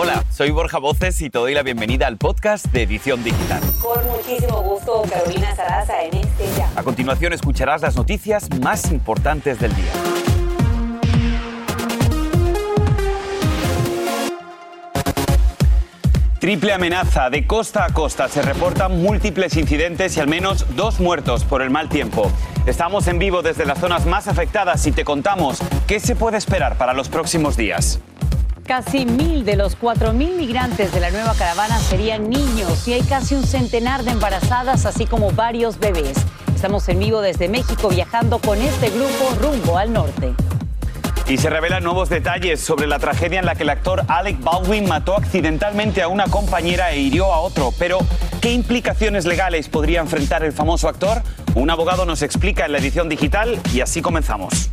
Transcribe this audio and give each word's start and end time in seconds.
Hola, 0.00 0.22
soy 0.30 0.52
Borja 0.52 0.78
Voces 0.78 1.20
y 1.22 1.28
te 1.28 1.40
doy 1.40 1.54
la 1.54 1.64
bienvenida 1.64 2.06
al 2.06 2.18
podcast 2.18 2.66
de 2.66 2.84
Edición 2.84 3.24
Digital. 3.24 3.60
Con 3.82 4.06
muchísimo 4.06 4.62
gusto, 4.62 5.02
Carolina 5.10 5.56
Sarasa 5.56 6.04
en 6.04 6.18
este 6.18 6.44
ya. 6.56 6.70
A 6.76 6.84
continuación 6.84 7.32
escucharás 7.32 7.82
las 7.82 7.96
noticias 7.96 8.48
más 8.60 8.92
importantes 8.92 9.58
del 9.58 9.74
día. 9.74 9.90
Triple 16.38 16.72
amenaza. 16.72 17.28
De 17.28 17.44
costa 17.48 17.84
a 17.84 17.92
costa 17.92 18.28
se 18.28 18.40
reportan 18.42 19.02
múltiples 19.02 19.56
incidentes 19.56 20.16
y 20.16 20.20
al 20.20 20.28
menos 20.28 20.76
dos 20.76 21.00
muertos 21.00 21.42
por 21.42 21.60
el 21.60 21.70
mal 21.70 21.88
tiempo. 21.88 22.30
Estamos 22.66 23.08
en 23.08 23.18
vivo 23.18 23.42
desde 23.42 23.66
las 23.66 23.80
zonas 23.80 24.06
más 24.06 24.28
afectadas 24.28 24.86
y 24.86 24.92
te 24.92 25.04
contamos 25.04 25.58
qué 25.88 25.98
se 25.98 26.14
puede 26.14 26.36
esperar 26.36 26.78
para 26.78 26.92
los 26.92 27.08
próximos 27.08 27.56
días. 27.56 28.00
Casi 28.68 29.06
mil 29.06 29.46
de 29.46 29.56
los 29.56 29.76
cuatro 29.76 30.12
mil 30.12 30.36
migrantes 30.36 30.92
de 30.92 31.00
la 31.00 31.10
nueva 31.10 31.32
caravana 31.32 31.78
serían 31.78 32.28
niños 32.28 32.86
y 32.86 32.92
hay 32.92 33.00
casi 33.00 33.34
un 33.34 33.42
centenar 33.42 34.04
de 34.04 34.10
embarazadas, 34.10 34.84
así 34.84 35.06
como 35.06 35.30
varios 35.30 35.78
bebés. 35.78 36.18
Estamos 36.54 36.86
en 36.90 36.98
vivo 36.98 37.22
desde 37.22 37.48
México 37.48 37.88
viajando 37.88 38.38
con 38.38 38.60
este 38.60 38.90
grupo 38.90 39.34
rumbo 39.40 39.78
al 39.78 39.94
norte. 39.94 40.34
Y 41.26 41.38
se 41.38 41.48
revelan 41.48 41.82
nuevos 41.82 42.10
detalles 42.10 42.60
sobre 42.60 42.86
la 42.86 42.98
tragedia 42.98 43.38
en 43.38 43.46
la 43.46 43.54
que 43.54 43.62
el 43.62 43.70
actor 43.70 44.02
Alec 44.06 44.38
Baldwin 44.42 44.86
mató 44.86 45.16
accidentalmente 45.16 46.02
a 46.02 46.08
una 46.08 46.26
compañera 46.26 46.92
e 46.92 46.98
hirió 46.98 47.32
a 47.32 47.38
otro. 47.38 47.72
Pero, 47.78 48.00
¿qué 48.42 48.52
implicaciones 48.52 49.24
legales 49.24 49.70
podría 49.70 50.00
enfrentar 50.00 50.44
el 50.44 50.52
famoso 50.52 50.90
actor? 50.90 51.22
Un 51.54 51.70
abogado 51.70 52.04
nos 52.04 52.20
explica 52.20 52.66
en 52.66 52.72
la 52.72 52.78
edición 52.78 53.08
digital 53.08 53.58
y 53.72 53.80
así 53.80 54.02
comenzamos. 54.02 54.68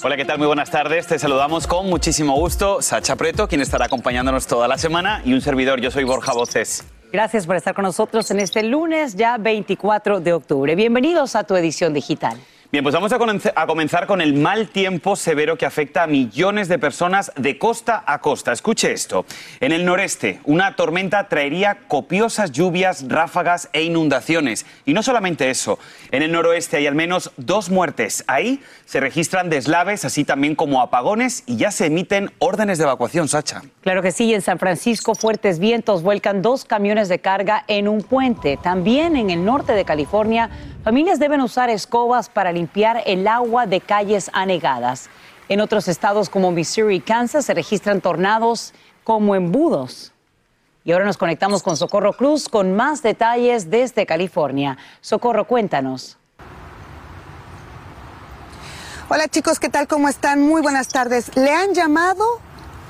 Hola, 0.00 0.16
¿qué 0.16 0.24
tal? 0.24 0.38
Muy 0.38 0.46
buenas 0.46 0.70
tardes. 0.70 1.08
Te 1.08 1.18
saludamos 1.18 1.66
con 1.66 1.88
muchísimo 1.88 2.34
gusto. 2.34 2.80
Sacha 2.82 3.16
Preto, 3.16 3.48
quien 3.48 3.60
estará 3.60 3.86
acompañándonos 3.86 4.46
toda 4.46 4.68
la 4.68 4.78
semana, 4.78 5.22
y 5.24 5.32
un 5.32 5.40
servidor, 5.40 5.80
yo 5.80 5.90
soy 5.90 6.04
Borja 6.04 6.32
Voces. 6.32 6.84
Gracias 7.12 7.46
por 7.46 7.56
estar 7.56 7.74
con 7.74 7.82
nosotros 7.82 8.30
en 8.30 8.38
este 8.38 8.62
lunes, 8.62 9.16
ya 9.16 9.38
24 9.38 10.20
de 10.20 10.34
octubre. 10.34 10.76
Bienvenidos 10.76 11.34
a 11.34 11.42
tu 11.42 11.56
edición 11.56 11.94
digital. 11.94 12.38
Bien, 12.70 12.84
pues 12.84 12.94
vamos 12.94 13.10
a, 13.14 13.66
comenzar 13.66 14.06
con 14.06 14.20
el 14.20 14.34
mal 14.34 14.68
tiempo 14.68 15.16
severo 15.16 15.56
que 15.56 15.64
afecta 15.64 16.02
a 16.02 16.06
millones 16.06 16.68
de 16.68 16.78
personas 16.78 17.32
de 17.34 17.56
costa 17.56 18.04
a 18.06 18.20
costa. 18.20 18.52
Escuche 18.52 18.92
esto. 18.92 19.24
En 19.60 19.72
el 19.72 19.86
noreste, 19.86 20.40
una 20.44 20.76
tormenta 20.76 21.28
traería 21.28 21.78
copiosas 21.88 22.52
lluvias, 22.52 23.06
ráfagas 23.08 23.70
e 23.72 23.84
inundaciones. 23.84 24.66
Y 24.84 24.92
no 24.92 25.02
solamente 25.02 25.48
eso, 25.48 25.78
en 26.10 26.22
el 26.22 26.30
noroeste 26.30 26.76
hay 26.76 26.86
al 26.86 26.94
menos 26.94 27.32
dos 27.38 27.70
muertes. 27.70 28.22
Ahí 28.26 28.60
se 28.84 29.00
registran 29.00 29.48
deslaves, 29.48 30.04
así 30.04 30.24
también 30.24 30.54
como 30.54 30.82
apagones 30.82 31.44
y 31.46 31.56
ya 31.56 31.70
se 31.70 31.86
emiten 31.86 32.32
órdenes 32.38 32.76
de 32.76 32.84
evacuación, 32.84 33.28
Sacha. 33.28 33.62
Claro 33.80 34.02
que 34.02 34.12
sí, 34.12 34.34
en 34.34 34.42
San 34.42 34.58
Francisco 34.58 35.14
fuertes 35.14 35.58
vientos 35.58 36.02
vuelcan 36.02 36.42
dos 36.42 36.66
camiones 36.66 37.08
de 37.08 37.18
carga 37.18 37.64
en 37.66 37.88
un 37.88 38.02
puente. 38.02 38.58
También 38.62 39.16
en 39.16 39.30
el 39.30 39.42
norte 39.42 39.72
de 39.72 39.86
California, 39.86 40.50
familias 40.88 41.18
deben 41.18 41.42
usar 41.42 41.68
escobas 41.68 42.30
para 42.30 42.50
limpiar 42.50 43.02
el 43.04 43.28
agua 43.28 43.66
de 43.66 43.82
calles 43.82 44.30
anegadas. 44.32 45.10
En 45.50 45.60
otros 45.60 45.86
estados 45.86 46.30
como 46.30 46.50
Missouri 46.50 46.96
y 46.96 47.00
Kansas 47.00 47.44
se 47.44 47.52
registran 47.52 48.00
tornados 48.00 48.72
como 49.04 49.34
embudos. 49.34 50.14
Y 50.86 50.92
ahora 50.92 51.04
nos 51.04 51.18
conectamos 51.18 51.62
con 51.62 51.76
Socorro 51.76 52.14
Cruz 52.14 52.48
con 52.48 52.74
más 52.74 53.02
detalles 53.02 53.68
desde 53.68 54.06
California. 54.06 54.78
Socorro, 55.02 55.46
cuéntanos. 55.46 56.16
Hola 59.10 59.28
chicos, 59.28 59.60
¿qué 59.60 59.68
tal? 59.68 59.86
¿Cómo 59.88 60.08
están? 60.08 60.40
Muy 60.40 60.62
buenas 60.62 60.88
tardes. 60.88 61.36
Le 61.36 61.52
han 61.52 61.74
llamado 61.74 62.24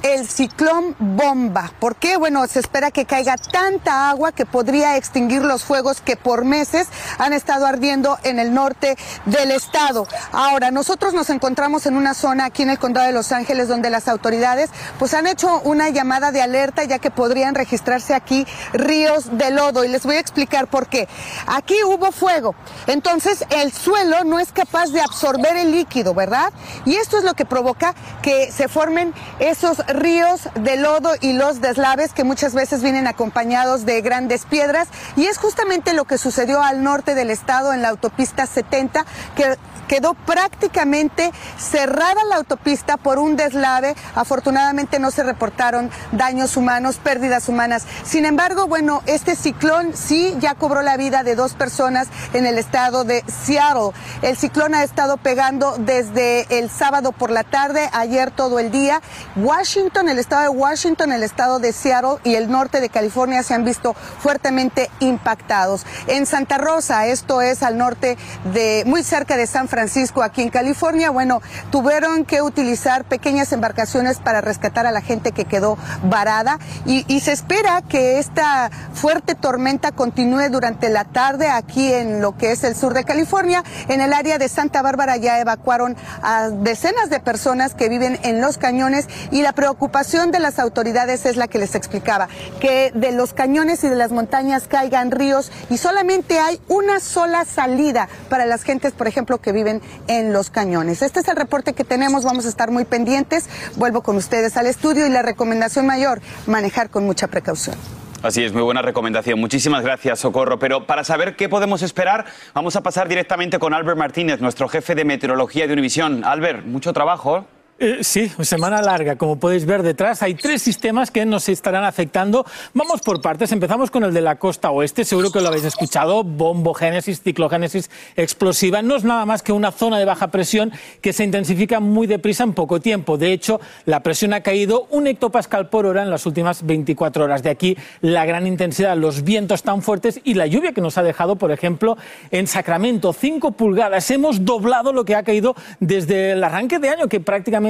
el 0.02 0.28
ciclón 0.28 0.94
bomba. 0.98 1.72
¿Por 1.80 1.96
qué? 1.96 2.16
Bueno, 2.16 2.46
se 2.46 2.60
espera 2.60 2.90
que 2.90 3.04
caiga 3.04 3.36
tanta 3.36 4.10
agua 4.10 4.32
que 4.32 4.46
podría 4.46 4.96
extinguir 4.96 5.42
los 5.42 5.64
fuegos 5.64 6.00
que 6.00 6.16
por 6.16 6.44
meses 6.44 6.88
han 7.18 7.32
estado 7.32 7.66
ardiendo 7.66 8.18
en 8.22 8.38
el 8.38 8.54
norte 8.54 8.96
del 9.26 9.50
estado. 9.50 10.06
Ahora, 10.32 10.70
nosotros 10.70 11.14
nos 11.14 11.30
encontramos 11.30 11.86
en 11.86 11.96
una 11.96 12.14
zona 12.14 12.46
aquí 12.46 12.62
en 12.62 12.70
el 12.70 12.78
condado 12.78 13.06
de 13.06 13.12
Los 13.12 13.32
Ángeles 13.32 13.68
donde 13.68 13.90
las 13.90 14.08
autoridades 14.08 14.70
pues 14.98 15.14
han 15.14 15.26
hecho 15.26 15.60
una 15.64 15.88
llamada 15.88 16.32
de 16.32 16.42
alerta 16.42 16.84
ya 16.84 16.98
que 16.98 17.10
podrían 17.10 17.54
registrarse 17.54 18.14
aquí 18.14 18.46
ríos 18.72 19.36
de 19.36 19.50
lodo 19.50 19.84
y 19.84 19.88
les 19.88 20.04
voy 20.04 20.16
a 20.16 20.20
explicar 20.20 20.68
por 20.68 20.86
qué. 20.86 21.08
Aquí 21.46 21.74
hubo 21.84 22.12
fuego, 22.12 22.54
entonces 22.86 23.44
el 23.50 23.72
suelo 23.72 24.24
no 24.24 24.38
es 24.38 24.52
capaz 24.52 24.90
de 24.90 25.00
absorber 25.00 25.56
el 25.56 25.72
líquido, 25.72 26.14
¿verdad? 26.14 26.52
Y 26.84 26.96
esto 26.96 27.18
es 27.18 27.24
lo 27.24 27.34
que 27.34 27.44
provoca 27.44 27.94
que 28.22 28.52
se 28.52 28.68
formen 28.68 29.14
esos 29.38 29.82
ríos 29.88 30.48
de 30.54 30.76
lodo 30.76 31.12
y 31.20 31.32
los 31.32 31.60
deslaves 31.60 32.12
que 32.12 32.24
muchas 32.24 32.54
veces 32.54 32.82
vienen 32.82 33.06
acompañados 33.06 33.84
de 33.84 34.00
grandes 34.00 34.44
piedras. 34.44 34.88
Y 35.16 35.26
es 35.26 35.38
justamente 35.38 35.94
lo 35.94 36.04
que 36.04 36.18
sucedió 36.18 36.62
al 36.62 36.82
norte 36.82 37.14
del 37.14 37.30
estado 37.30 37.72
en 37.72 37.82
la 37.82 37.88
autopista 37.88 38.46
70 38.46 39.04
que 39.34 39.56
quedó 39.88 40.14
prácticamente 40.14 41.32
cerrada 41.58 42.22
la 42.28 42.36
autopista 42.36 42.96
por 42.96 43.18
un 43.18 43.36
deslave. 43.36 43.96
Afortunadamente 44.14 44.98
no 44.98 45.10
se 45.10 45.22
reportaron 45.24 45.90
daños 46.12 46.56
humanos, 46.56 46.96
pérdidas 47.02 47.48
humanas. 47.48 47.84
Sin 48.04 48.26
embargo, 48.26 48.68
bueno, 48.68 49.02
este 49.06 49.34
ciclón 49.34 49.96
sí 49.96 50.36
ya 50.38 50.54
cobró 50.54 50.82
la 50.82 50.96
vida 50.96 51.24
de 51.24 51.34
dos 51.34 51.54
personas 51.54 52.08
en 52.32 52.46
el 52.46 52.58
estado 52.58 53.04
de 53.04 53.24
Seattle. 53.26 53.90
El 54.22 54.36
ciclón 54.36 54.74
ha 54.74 54.84
estado 54.84 55.16
pegando 55.16 55.76
desde 55.78 56.58
el 56.58 56.70
sábado 56.70 57.12
por 57.12 57.30
la 57.30 57.44
tarde, 57.44 57.88
ayer 57.92 58.30
todo 58.30 58.58
el 58.58 58.70
día. 58.70 59.00
Washington, 59.36 60.08
el 60.08 60.18
estado 60.18 60.42
de 60.42 60.48
Washington, 60.50 61.12
el 61.12 61.22
estado 61.22 61.58
de 61.58 61.72
Seattle 61.72 62.18
y 62.24 62.34
el 62.34 62.50
norte 62.50 62.80
de 62.80 62.90
California 62.90 63.42
se 63.42 63.54
han 63.54 63.64
visto 63.64 63.94
fuertemente 63.94 64.90
impactados. 65.00 65.86
En 66.06 66.26
Santa 66.26 66.58
Rosa, 66.58 67.06
esto 67.06 67.40
es 67.40 67.62
al 67.62 67.78
norte 67.78 68.18
de, 68.52 68.82
muy 68.86 69.02
cerca 69.02 69.36
de 69.36 69.46
San 69.46 69.68
Francisco, 69.68 69.77
aquí 70.22 70.42
en 70.42 70.50
California, 70.50 71.10
bueno, 71.10 71.40
tuvieron 71.70 72.24
que 72.24 72.42
utilizar 72.42 73.04
pequeñas 73.04 73.52
embarcaciones 73.52 74.18
para 74.18 74.40
rescatar 74.40 74.86
a 74.86 74.90
la 74.90 75.00
gente 75.00 75.32
que 75.32 75.44
quedó 75.44 75.78
varada 76.04 76.58
y, 76.86 77.04
y 77.12 77.20
se 77.20 77.32
espera 77.32 77.82
que 77.82 78.18
esta 78.18 78.70
fuerte 78.94 79.34
tormenta 79.34 79.92
continúe 79.92 80.48
durante 80.50 80.88
la 80.88 81.04
tarde 81.04 81.48
aquí 81.48 81.92
en 81.92 82.20
lo 82.20 82.36
que 82.36 82.52
es 82.52 82.64
el 82.64 82.74
sur 82.74 82.94
de 82.94 83.04
California. 83.04 83.62
En 83.88 84.00
el 84.00 84.12
área 84.12 84.38
de 84.38 84.48
Santa 84.48 84.82
Bárbara 84.82 85.16
ya 85.16 85.38
evacuaron 85.40 85.96
a 86.22 86.48
decenas 86.48 87.10
de 87.10 87.20
personas 87.20 87.74
que 87.74 87.88
viven 87.88 88.18
en 88.22 88.40
los 88.40 88.58
cañones 88.58 89.08
y 89.30 89.42
la 89.42 89.52
preocupación 89.52 90.30
de 90.30 90.40
las 90.40 90.58
autoridades 90.58 91.26
es 91.26 91.36
la 91.36 91.48
que 91.48 91.58
les 91.58 91.74
explicaba, 91.74 92.28
que 92.60 92.90
de 92.94 93.12
los 93.12 93.32
cañones 93.32 93.84
y 93.84 93.88
de 93.88 93.96
las 93.96 94.10
montañas 94.10 94.66
caigan 94.68 95.10
ríos 95.10 95.52
y 95.70 95.78
solamente 95.78 96.38
hay 96.38 96.60
una 96.68 97.00
sola 97.00 97.44
salida 97.44 98.08
para 98.28 98.46
las 98.46 98.62
gentes, 98.62 98.92
por 98.92 99.06
ejemplo, 99.06 99.38
que 99.38 99.52
viven 99.52 99.67
en 100.06 100.32
los 100.32 100.50
cañones. 100.50 101.02
Este 101.02 101.20
es 101.20 101.28
el 101.28 101.36
reporte 101.36 101.72
que 101.72 101.84
tenemos, 101.84 102.24
vamos 102.24 102.46
a 102.46 102.48
estar 102.48 102.70
muy 102.70 102.84
pendientes. 102.84 103.48
Vuelvo 103.76 104.02
con 104.02 104.16
ustedes 104.16 104.56
al 104.56 104.66
estudio 104.66 105.06
y 105.06 105.10
la 105.10 105.22
recomendación 105.22 105.86
mayor, 105.86 106.20
manejar 106.46 106.90
con 106.90 107.04
mucha 107.04 107.28
precaución. 107.28 107.76
Así 108.22 108.42
es, 108.42 108.52
muy 108.52 108.62
buena 108.62 108.82
recomendación. 108.82 109.38
Muchísimas 109.38 109.84
gracias, 109.84 110.18
Socorro. 110.18 110.58
Pero 110.58 110.86
para 110.86 111.04
saber 111.04 111.36
qué 111.36 111.48
podemos 111.48 111.82
esperar, 111.82 112.24
vamos 112.52 112.74
a 112.74 112.82
pasar 112.82 113.06
directamente 113.08 113.60
con 113.60 113.74
Albert 113.74 113.96
Martínez, 113.96 114.40
nuestro 114.40 114.68
jefe 114.68 114.96
de 114.96 115.04
meteorología 115.04 115.68
de 115.68 115.72
Univisión. 115.72 116.24
Albert, 116.24 116.64
mucho 116.64 116.92
trabajo. 116.92 117.46
Eh, 117.80 117.98
sí, 118.02 118.28
semana 118.40 118.82
larga. 118.82 119.14
Como 119.14 119.38
podéis 119.38 119.64
ver 119.64 119.84
detrás, 119.84 120.20
hay 120.24 120.34
tres 120.34 120.62
sistemas 120.62 121.12
que 121.12 121.24
nos 121.24 121.48
estarán 121.48 121.84
afectando. 121.84 122.44
Vamos 122.74 123.02
por 123.02 123.22
partes. 123.22 123.52
Empezamos 123.52 123.92
con 123.92 124.02
el 124.02 124.12
de 124.12 124.20
la 124.20 124.34
costa 124.34 124.72
oeste. 124.72 125.04
Seguro 125.04 125.30
que 125.30 125.40
lo 125.40 125.46
habéis 125.46 125.64
escuchado. 125.64 126.24
Bombogénesis, 126.24 127.22
ciclogénesis 127.22 127.88
explosiva. 128.16 128.82
No 128.82 128.96
es 128.96 129.04
nada 129.04 129.24
más 129.26 129.44
que 129.44 129.52
una 129.52 129.70
zona 129.70 130.00
de 130.00 130.06
baja 130.06 130.32
presión 130.32 130.72
que 131.00 131.12
se 131.12 131.22
intensifica 131.22 131.78
muy 131.78 132.08
deprisa 132.08 132.42
en 132.42 132.52
poco 132.52 132.80
tiempo. 132.80 133.16
De 133.16 133.32
hecho, 133.32 133.60
la 133.84 134.02
presión 134.02 134.32
ha 134.32 134.40
caído 134.40 134.88
un 134.90 135.06
hectopascal 135.06 135.68
por 135.68 135.86
hora 135.86 136.02
en 136.02 136.10
las 136.10 136.26
últimas 136.26 136.66
24 136.66 137.26
horas. 137.26 137.44
De 137.44 137.50
aquí 137.50 137.76
la 138.00 138.26
gran 138.26 138.48
intensidad, 138.48 138.96
los 138.96 139.22
vientos 139.22 139.62
tan 139.62 139.82
fuertes 139.82 140.20
y 140.24 140.34
la 140.34 140.48
lluvia 140.48 140.72
que 140.72 140.80
nos 140.80 140.98
ha 140.98 141.04
dejado, 141.04 141.36
por 141.36 141.52
ejemplo, 141.52 141.96
en 142.32 142.48
Sacramento. 142.48 143.12
5 143.12 143.52
pulgadas. 143.52 144.10
Hemos 144.10 144.44
doblado 144.44 144.92
lo 144.92 145.04
que 145.04 145.14
ha 145.14 145.22
caído 145.22 145.54
desde 145.78 146.32
el 146.32 146.42
arranque 146.42 146.80
de 146.80 146.88
año, 146.88 147.06
que 147.06 147.20
prácticamente 147.20 147.67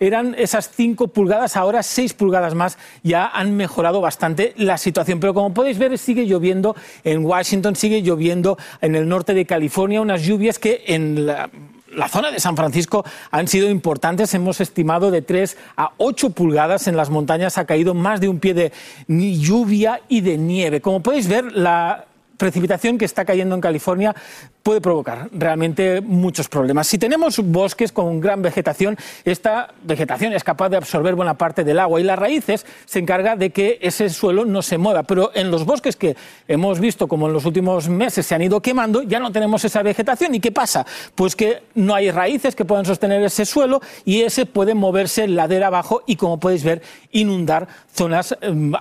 eran 0.00 0.34
esas 0.36 0.70
5 0.70 1.08
pulgadas, 1.08 1.56
ahora 1.56 1.82
6 1.82 2.14
pulgadas 2.14 2.54
más, 2.54 2.78
ya 3.02 3.26
han 3.26 3.56
mejorado 3.56 4.00
bastante 4.00 4.54
la 4.56 4.78
situación. 4.78 5.20
Pero 5.20 5.34
como 5.34 5.54
podéis 5.54 5.78
ver, 5.78 5.96
sigue 5.98 6.26
lloviendo 6.26 6.76
en 7.04 7.24
Washington, 7.24 7.76
sigue 7.76 8.02
lloviendo 8.02 8.58
en 8.80 8.94
el 8.94 9.08
norte 9.08 9.34
de 9.34 9.46
California, 9.46 10.00
unas 10.00 10.22
lluvias 10.22 10.58
que 10.58 10.84
en 10.86 11.26
la 11.26 11.50
la 11.94 12.08
zona 12.08 12.30
de 12.30 12.40
San 12.40 12.56
Francisco 12.56 13.04
han 13.30 13.48
sido 13.48 13.68
importantes. 13.70 14.34
Hemos 14.34 14.60
estimado 14.60 15.10
de 15.10 15.22
3 15.22 15.56
a 15.76 15.92
8 15.96 16.30
pulgadas. 16.30 16.86
En 16.86 16.96
las 16.96 17.10
montañas 17.10 17.58
ha 17.58 17.66
caído 17.66 17.94
más 17.94 18.20
de 18.20 18.28
un 18.28 18.40
pie 18.40 18.54
de 18.54 18.72
lluvia 19.08 20.00
y 20.08 20.20
de 20.20 20.36
nieve. 20.38 20.80
Como 20.80 21.02
podéis 21.02 21.28
ver, 21.28 21.52
la 21.52 22.07
precipitación 22.38 22.96
que 22.96 23.04
está 23.04 23.24
cayendo 23.24 23.54
en 23.54 23.60
California 23.60 24.14
puede 24.62 24.80
provocar 24.80 25.28
realmente 25.32 26.00
muchos 26.00 26.48
problemas. 26.48 26.86
Si 26.86 26.98
tenemos 26.98 27.38
bosques 27.38 27.92
con 27.92 28.20
gran 28.20 28.40
vegetación, 28.42 28.96
esta 29.24 29.74
vegetación 29.82 30.32
es 30.32 30.44
capaz 30.44 30.68
de 30.68 30.76
absorber 30.76 31.14
buena 31.14 31.34
parte 31.34 31.64
del 31.64 31.78
agua 31.78 32.00
y 32.00 32.04
las 32.04 32.18
raíces 32.18 32.64
se 32.84 33.00
encarga 33.00 33.36
de 33.36 33.50
que 33.50 33.78
ese 33.82 34.08
suelo 34.08 34.44
no 34.44 34.62
se 34.62 34.78
mueva. 34.78 35.02
Pero 35.02 35.30
en 35.34 35.50
los 35.50 35.64
bosques 35.64 35.96
que 35.96 36.16
hemos 36.46 36.80
visto 36.80 37.08
como 37.08 37.26
en 37.26 37.32
los 37.32 37.44
últimos 37.44 37.88
meses 37.88 38.26
se 38.26 38.34
han 38.34 38.42
ido 38.42 38.60
quemando, 38.60 39.02
ya 39.02 39.18
no 39.18 39.32
tenemos 39.32 39.64
esa 39.64 39.82
vegetación. 39.82 40.34
¿Y 40.34 40.40
qué 40.40 40.52
pasa? 40.52 40.86
Pues 41.14 41.34
que 41.34 41.62
no 41.74 41.94
hay 41.94 42.10
raíces 42.10 42.54
que 42.54 42.64
puedan 42.64 42.84
sostener 42.84 43.22
ese 43.22 43.44
suelo 43.44 43.80
y 44.04 44.22
ese 44.22 44.46
puede 44.46 44.74
moverse 44.74 45.26
ladera 45.26 45.66
abajo 45.66 46.02
y, 46.06 46.16
como 46.16 46.38
podéis 46.38 46.62
ver, 46.62 46.82
inundar 47.10 47.66
zonas 47.92 48.36
em, 48.40 48.72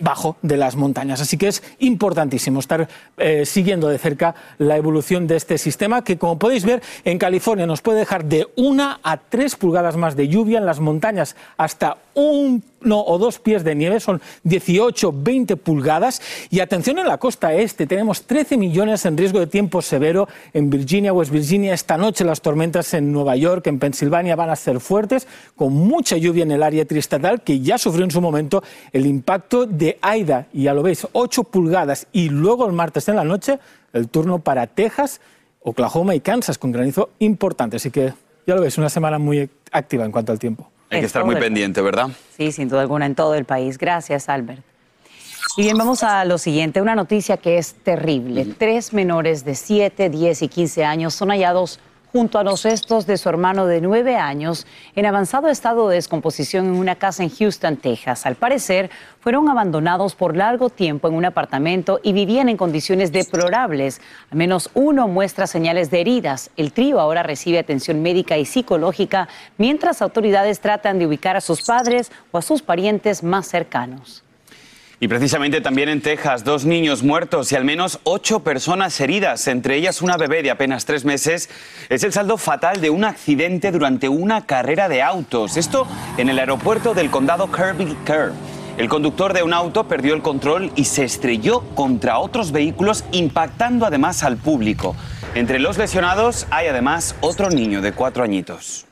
bajo 0.00 0.36
de 0.42 0.56
las 0.56 0.76
montañas. 0.76 1.20
Así 1.20 1.36
que 1.36 1.48
es 1.48 1.62
importantísimo 1.78 2.60
estar 2.60 2.88
eh, 3.16 3.44
siguiendo 3.46 3.88
de 3.88 3.98
cerca 3.98 4.34
la 4.58 4.76
evolución 4.76 5.26
de 5.26 5.36
este 5.36 5.58
sistema 5.58 6.02
que, 6.04 6.18
como 6.18 6.38
podéis 6.38 6.64
ver, 6.64 6.82
en 7.04 7.18
California 7.18 7.66
nos 7.66 7.82
puede 7.82 8.00
dejar 8.00 8.24
de 8.24 8.48
una 8.56 9.00
a 9.02 9.16
tres 9.16 9.56
pulgadas 9.56 9.96
más 9.96 10.16
de 10.16 10.28
lluvia 10.28 10.58
en 10.58 10.66
las 10.66 10.80
montañas 10.80 11.36
hasta 11.56 11.98
un 12.16 12.64
no, 12.80 13.02
o 13.04 13.18
dos 13.18 13.38
pies 13.38 13.64
de 13.64 13.74
nieve, 13.74 14.00
son 14.00 14.20
18, 14.44 15.12
20 15.14 15.56
pulgadas. 15.56 16.22
Y 16.50 16.60
atención 16.60 16.98
en 16.98 17.06
la 17.06 17.18
costa 17.18 17.52
este, 17.52 17.86
tenemos 17.86 18.22
13 18.22 18.56
millones 18.56 19.04
en 19.04 19.16
riesgo 19.16 19.40
de 19.40 19.46
tiempo 19.46 19.82
severo 19.82 20.28
en 20.52 20.70
Virginia, 20.70 21.12
West 21.12 21.30
Virginia. 21.30 21.74
Esta 21.74 21.98
noche 21.98 22.24
las 22.24 22.40
tormentas 22.40 22.94
en 22.94 23.12
Nueva 23.12 23.36
York, 23.36 23.66
en 23.66 23.78
Pensilvania 23.78 24.36
van 24.36 24.50
a 24.50 24.56
ser 24.56 24.80
fuertes, 24.80 25.26
con 25.56 25.72
mucha 25.72 26.16
lluvia 26.16 26.44
en 26.44 26.52
el 26.52 26.62
área 26.62 26.84
triestatal 26.86 27.42
que 27.42 27.60
ya 27.60 27.76
sufrió 27.76 28.04
en 28.04 28.10
su 28.10 28.20
momento 28.20 28.62
el 28.92 29.06
impacto 29.06 29.66
de 29.66 29.98
Aida. 30.00 30.46
Y 30.52 30.64
ya 30.64 30.74
lo 30.74 30.82
veis, 30.82 31.06
8 31.12 31.44
pulgadas. 31.44 32.06
Y 32.12 32.28
luego 32.28 32.66
el 32.66 32.72
martes 32.72 33.08
en 33.08 33.16
la 33.16 33.24
noche, 33.24 33.58
el 33.92 34.08
turno 34.08 34.38
para 34.38 34.66
Texas, 34.66 35.20
Oklahoma 35.60 36.14
y 36.14 36.20
Kansas 36.20 36.56
con 36.56 36.72
granizo 36.72 37.10
importante. 37.18 37.76
Así 37.76 37.90
que 37.90 38.14
ya 38.46 38.54
lo 38.54 38.60
veis, 38.60 38.78
una 38.78 38.88
semana 38.88 39.18
muy 39.18 39.50
activa 39.72 40.04
en 40.04 40.12
cuanto 40.12 40.32
al 40.32 40.38
tiempo. 40.38 40.70
Hay 40.90 41.00
que 41.00 41.06
estar 41.06 41.24
muy 41.24 41.36
pendiente, 41.36 41.80
¿verdad? 41.82 42.08
Sí, 42.36 42.52
sin 42.52 42.68
duda 42.68 42.82
alguna, 42.82 43.06
en 43.06 43.14
todo 43.14 43.34
el 43.34 43.44
país. 43.44 43.78
Gracias, 43.78 44.28
Albert. 44.28 44.62
Y 45.56 45.62
bien, 45.62 45.78
vamos 45.78 46.02
a 46.02 46.24
lo 46.26 46.36
siguiente, 46.36 46.82
una 46.82 46.94
noticia 46.94 47.38
que 47.38 47.56
es 47.56 47.74
terrible. 47.74 48.44
Tres 48.58 48.92
menores 48.92 49.44
de 49.44 49.54
7, 49.54 50.10
10 50.10 50.42
y 50.42 50.48
15 50.48 50.84
años 50.84 51.14
son 51.14 51.30
hallados 51.30 51.80
junto 52.16 52.38
a 52.38 52.44
los 52.44 52.62
restos 52.62 53.06
de 53.06 53.18
su 53.18 53.28
hermano 53.28 53.66
de 53.66 53.82
nueve 53.82 54.16
años 54.16 54.66
en 54.94 55.04
avanzado 55.04 55.48
estado 55.48 55.86
de 55.90 55.96
descomposición 55.96 56.64
en 56.64 56.76
una 56.76 56.94
casa 56.94 57.22
en 57.22 57.28
Houston, 57.28 57.76
Texas. 57.76 58.24
Al 58.24 58.36
parecer, 58.36 58.88
fueron 59.20 59.50
abandonados 59.50 60.14
por 60.14 60.34
largo 60.34 60.70
tiempo 60.70 61.08
en 61.08 61.14
un 61.14 61.26
apartamento 61.26 62.00
y 62.02 62.14
vivían 62.14 62.48
en 62.48 62.56
condiciones 62.56 63.12
deplorables. 63.12 64.00
Al 64.30 64.38
menos 64.38 64.70
uno 64.72 65.08
muestra 65.08 65.46
señales 65.46 65.90
de 65.90 66.00
heridas. 66.00 66.48
El 66.56 66.72
trío 66.72 67.00
ahora 67.00 67.22
recibe 67.22 67.58
atención 67.58 68.00
médica 68.00 68.38
y 68.38 68.46
psicológica 68.46 69.28
mientras 69.58 70.00
autoridades 70.00 70.60
tratan 70.60 70.98
de 70.98 71.06
ubicar 71.06 71.36
a 71.36 71.42
sus 71.42 71.66
padres 71.66 72.10
o 72.32 72.38
a 72.38 72.42
sus 72.42 72.62
parientes 72.62 73.22
más 73.22 73.46
cercanos. 73.46 74.25
Y 74.98 75.08
precisamente 75.08 75.60
también 75.60 75.90
en 75.90 76.00
Texas, 76.00 76.42
dos 76.42 76.64
niños 76.64 77.02
muertos 77.02 77.52
y 77.52 77.56
al 77.56 77.66
menos 77.66 78.00
ocho 78.04 78.40
personas 78.40 78.98
heridas, 78.98 79.46
entre 79.46 79.76
ellas 79.76 80.00
una 80.00 80.16
bebé 80.16 80.42
de 80.42 80.50
apenas 80.50 80.86
tres 80.86 81.04
meses, 81.04 81.50
es 81.90 82.02
el 82.02 82.14
saldo 82.14 82.38
fatal 82.38 82.80
de 82.80 82.88
un 82.88 83.04
accidente 83.04 83.72
durante 83.72 84.08
una 84.08 84.46
carrera 84.46 84.88
de 84.88 85.02
autos. 85.02 85.58
Esto 85.58 85.86
en 86.16 86.30
el 86.30 86.38
aeropuerto 86.38 86.94
del 86.94 87.10
condado 87.10 87.52
Kirby 87.52 87.94
Kerr. 88.06 88.32
El 88.78 88.88
conductor 88.88 89.34
de 89.34 89.42
un 89.42 89.52
auto 89.52 89.86
perdió 89.86 90.14
el 90.14 90.22
control 90.22 90.72
y 90.76 90.84
se 90.84 91.04
estrelló 91.04 91.60
contra 91.74 92.18
otros 92.18 92.50
vehículos, 92.50 93.04
impactando 93.12 93.84
además 93.84 94.22
al 94.22 94.38
público. 94.38 94.96
Entre 95.34 95.58
los 95.58 95.76
lesionados 95.76 96.46
hay 96.50 96.68
además 96.68 97.16
otro 97.20 97.50
niño 97.50 97.82
de 97.82 97.92
cuatro 97.92 98.24
añitos. 98.24 98.85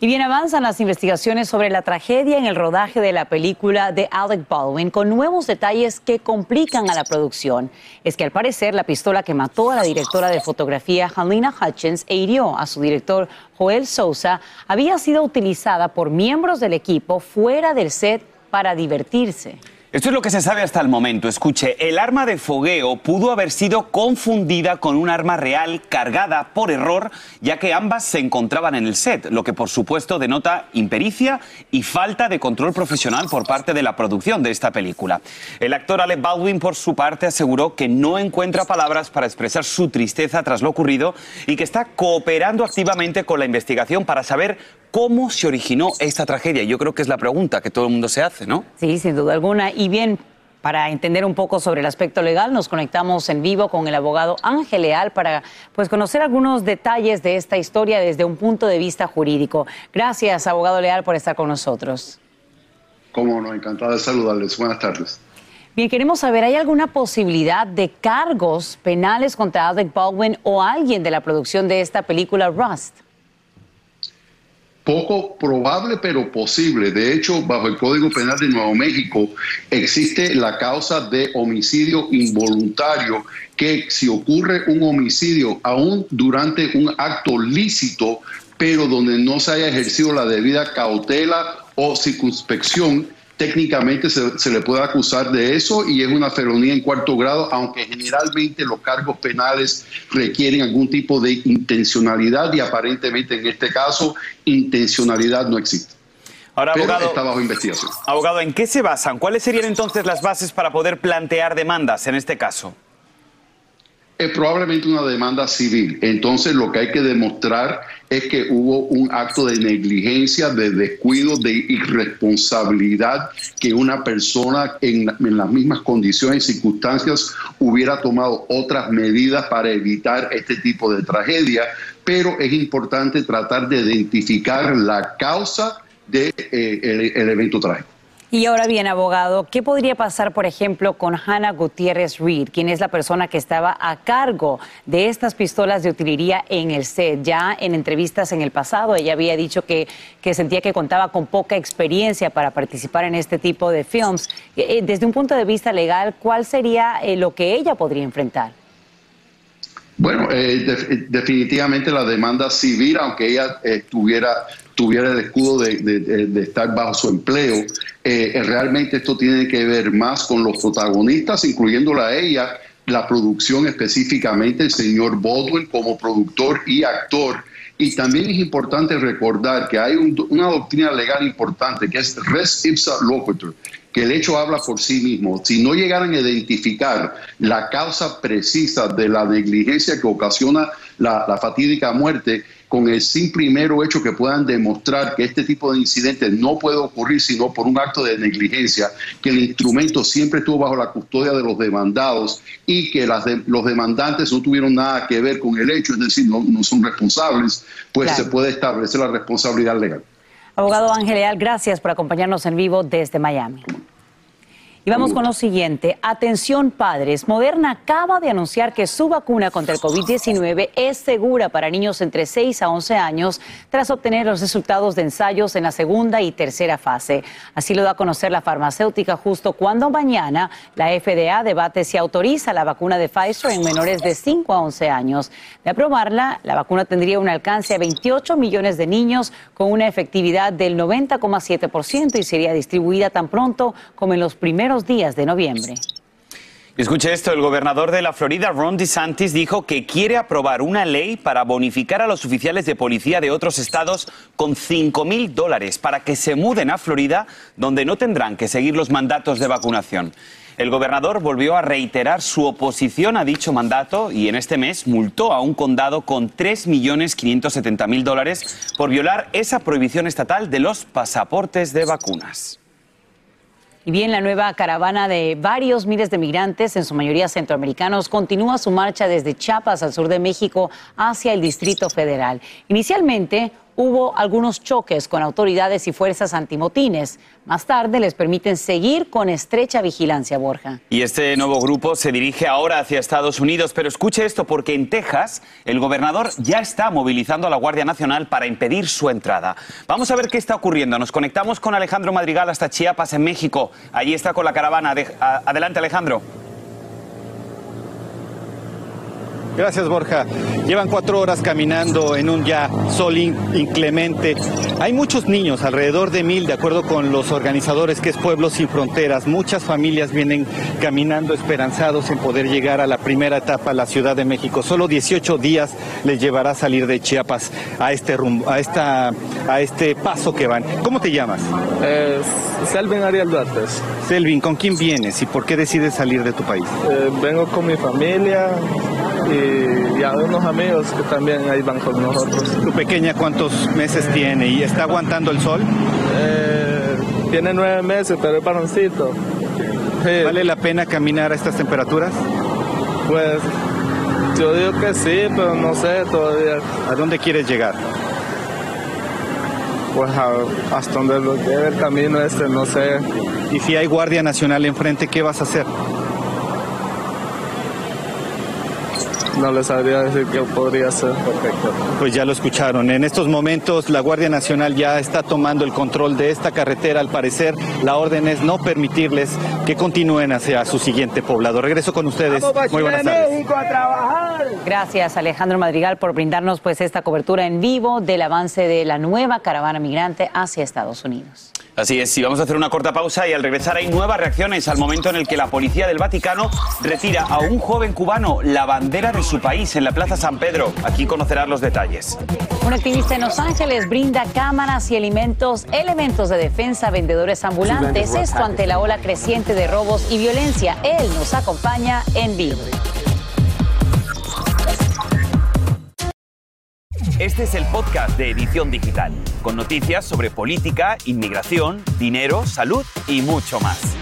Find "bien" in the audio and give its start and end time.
0.06-0.22, 49.88-50.18, 65.76-65.88, 138.66-138.86, 273.90-274.10